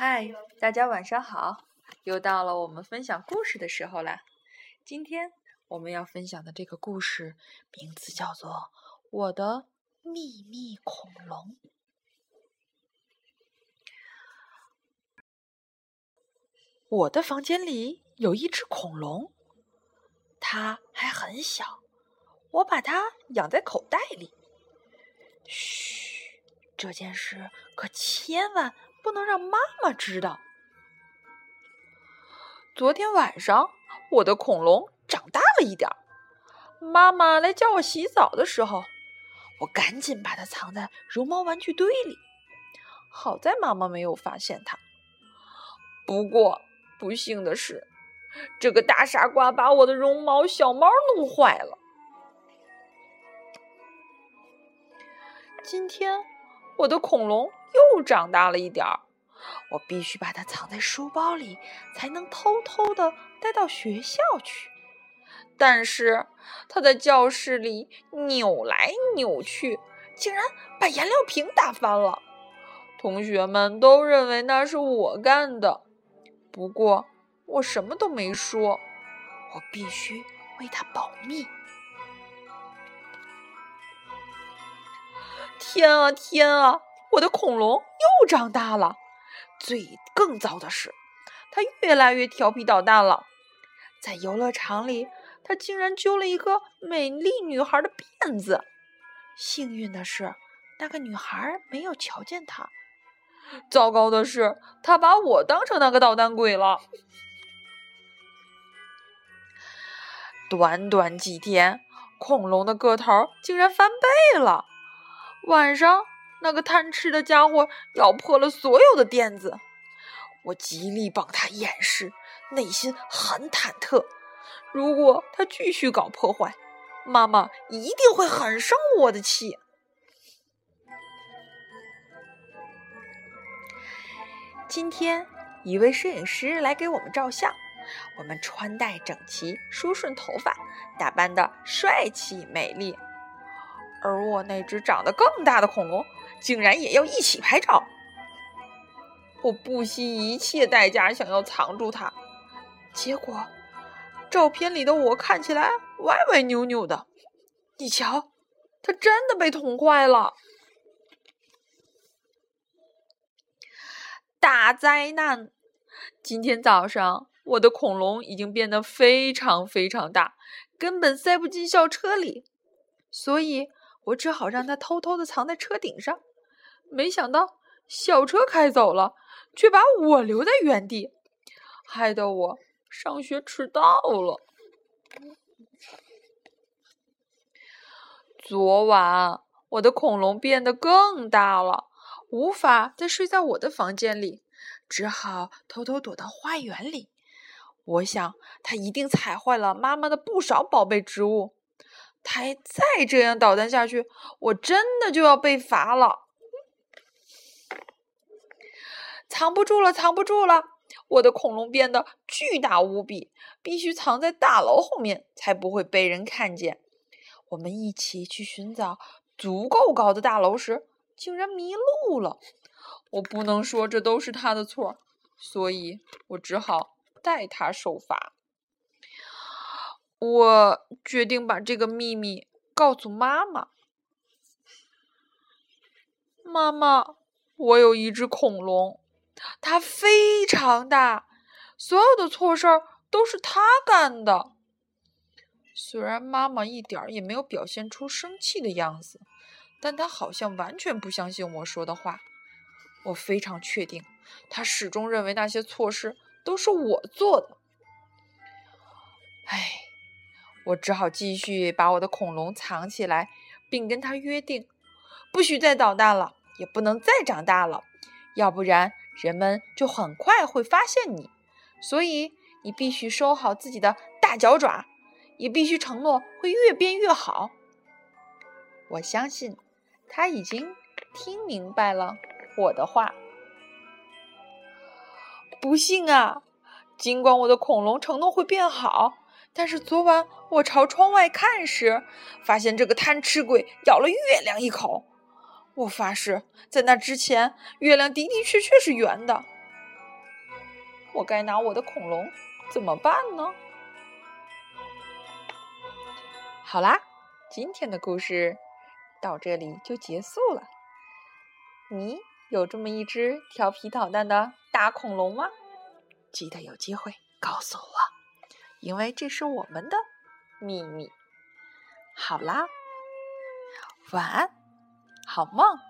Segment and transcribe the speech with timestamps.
[0.00, 1.64] 嗨，大家晚上好！
[2.04, 4.22] 又到了我们分享故事的时候啦。
[4.84, 5.32] 今天
[5.66, 7.34] 我们要分享的这个故事
[7.76, 8.48] 名字叫做
[9.10, 9.66] 《我的
[10.02, 11.56] 秘密恐龙》。
[16.88, 19.32] 我的房间里有一只恐龙，
[20.38, 21.80] 它还很小，
[22.52, 24.32] 我把它养在口袋里。
[25.44, 26.40] 嘘，
[26.76, 28.72] 这件事可千万
[29.08, 30.38] 不能让妈妈知道。
[32.76, 33.70] 昨天晚上，
[34.10, 35.96] 我的恐龙长大了一点儿。
[36.78, 38.84] 妈妈来叫我洗澡的时候，
[39.60, 42.18] 我赶紧把它藏在绒毛玩具堆里。
[43.10, 44.78] 好在妈妈没有发现它。
[46.06, 46.60] 不过
[46.98, 47.88] 不幸的是，
[48.60, 51.78] 这个大傻瓜把我的绒毛小猫弄坏了。
[55.62, 56.22] 今天，
[56.76, 59.00] 我的恐龙又长大了一点儿。
[59.70, 61.58] 我必须把它藏在书包里，
[61.94, 64.70] 才能偷偷的带到学校去。
[65.56, 66.26] 但是
[66.68, 69.78] 他在教室里扭来扭去，
[70.16, 70.44] 竟然
[70.80, 72.22] 把颜料瓶打翻了。
[73.00, 75.82] 同学们都认为那是我干的，
[76.50, 77.06] 不过
[77.46, 78.80] 我什么都没说。
[79.54, 80.22] 我必须
[80.60, 81.46] 为他保密。
[85.58, 86.80] 天啊天啊！
[87.12, 87.82] 我的恐龙
[88.20, 88.96] 又长大了。
[89.60, 90.94] 最更糟的是，
[91.50, 93.26] 他越来越调皮捣蛋了。
[94.00, 95.08] 在游乐场里，
[95.42, 98.64] 他竟然揪了一个美丽女孩的辫子。
[99.36, 100.34] 幸运的是，
[100.78, 102.68] 那个女孩没有瞧见他。
[103.70, 106.78] 糟糕的是，他把我当成那个捣蛋鬼了。
[110.48, 111.80] 短短几天，
[112.18, 114.64] 恐龙的个头竟然翻倍了。
[115.48, 116.04] 晚上。
[116.40, 119.58] 那个贪吃的家伙咬破了所有的垫子，
[120.44, 122.12] 我极力帮他掩饰，
[122.50, 124.04] 内心很忐忑。
[124.72, 126.54] 如果他继续搞破坏，
[127.04, 129.58] 妈妈一定会很生我的气。
[134.68, 135.26] 今天，
[135.64, 137.52] 一位摄影师来给我们照相，
[138.18, 140.54] 我们穿戴整齐，梳顺头发，
[140.98, 142.96] 打扮的帅气美丽。
[144.02, 146.04] 而我那只长得更大的恐龙。
[146.40, 147.84] 竟然也要一起拍照！
[149.42, 152.12] 我不惜一切代价想要藏住它，
[152.92, 153.46] 结果
[154.30, 157.06] 照片里的我看起来歪歪扭扭的。
[157.76, 158.32] 你瞧，
[158.82, 160.34] 它真的被捅坏了！
[164.40, 165.50] 大灾难！
[166.22, 170.34] 今天早上，我的恐龙已经变得非常非常大，
[170.76, 172.44] 根本塞不进校车里，
[173.10, 173.68] 所以
[174.06, 176.20] 我只好让它偷偷的藏在车顶上。
[176.90, 179.14] 没想到小车开走了，
[179.54, 181.10] 却把我留在原地，
[181.86, 182.58] 害得我
[182.90, 184.40] 上学迟到了。
[188.38, 191.84] 昨晚我的恐龙变得更大了，
[192.30, 194.42] 无法再睡在我的房间里，
[194.88, 197.10] 只好偷偷躲到花园里。
[197.84, 201.54] 我想，它一定踩坏了妈妈的不少宝贝植物。
[202.22, 204.06] 它再这样捣蛋下去，
[204.38, 206.27] 我真的就要被罚了。
[209.28, 210.64] 藏不住了，藏不住了！
[211.08, 213.30] 我的恐龙变得巨大无比，
[213.62, 216.80] 必须藏在大楼后面，才不会被人看见。
[217.50, 218.98] 我们一起去寻找
[219.36, 222.38] 足够高的大楼时，竟然迷路了。
[223.10, 224.96] 我不能说这都是他的错，
[225.36, 228.32] 所以我只好代他受罚。
[230.18, 233.68] 我决定把这个秘密告诉妈妈。
[236.42, 237.16] 妈妈，
[237.56, 238.98] 我有一只恐龙。
[239.60, 241.26] 它非常大，
[241.76, 244.52] 所有的错事儿都是他干的。
[245.74, 249.20] 虽然妈妈一点儿也没有表现出生气的样子，
[249.80, 252.20] 但她好像完全不相信我说的话。
[253.04, 254.04] 我非常确定，
[254.50, 257.56] 她始终认为那些错事都是我做的。
[259.46, 259.70] 唉，
[260.66, 263.30] 我只好继续把我的恐龙藏起来，
[263.70, 264.68] 并跟他约定，
[265.32, 267.84] 不许再捣蛋了，也不能再长大了，
[268.34, 268.92] 要不然。
[269.20, 271.30] 人们就很快会发现你，
[271.80, 272.32] 所以
[272.62, 274.86] 你必须收好自己的大脚爪，
[275.36, 277.50] 也必须承诺会越变越好。
[278.90, 279.56] 我相信
[280.08, 280.74] 他已经
[281.12, 282.16] 听明白了
[282.56, 283.14] 我的话。
[285.60, 286.42] 不幸啊，
[286.96, 289.14] 尽管我的恐龙承诺会变好，
[289.52, 292.04] 但是昨晚我朝窗外看时，
[292.44, 295.04] 发现这个贪吃鬼咬了月亮一口。
[295.78, 299.44] 我发誓，在那之前，月亮的的确确是圆的。
[301.12, 302.28] 我该拿我的恐龙
[302.72, 303.54] 怎么办呢？
[306.64, 307.00] 好啦，
[307.48, 308.56] 今天的故事
[309.22, 310.64] 到这里就结束了。
[311.90, 312.18] 你
[312.50, 315.48] 有这么一只调皮捣蛋的大恐龙吗？
[316.32, 317.84] 记得有机会告诉我，
[318.80, 319.96] 因为这是我们的
[320.58, 321.08] 秘密。
[322.16, 322.66] 好啦，
[324.10, 324.50] 晚安，
[325.28, 325.87] 好梦。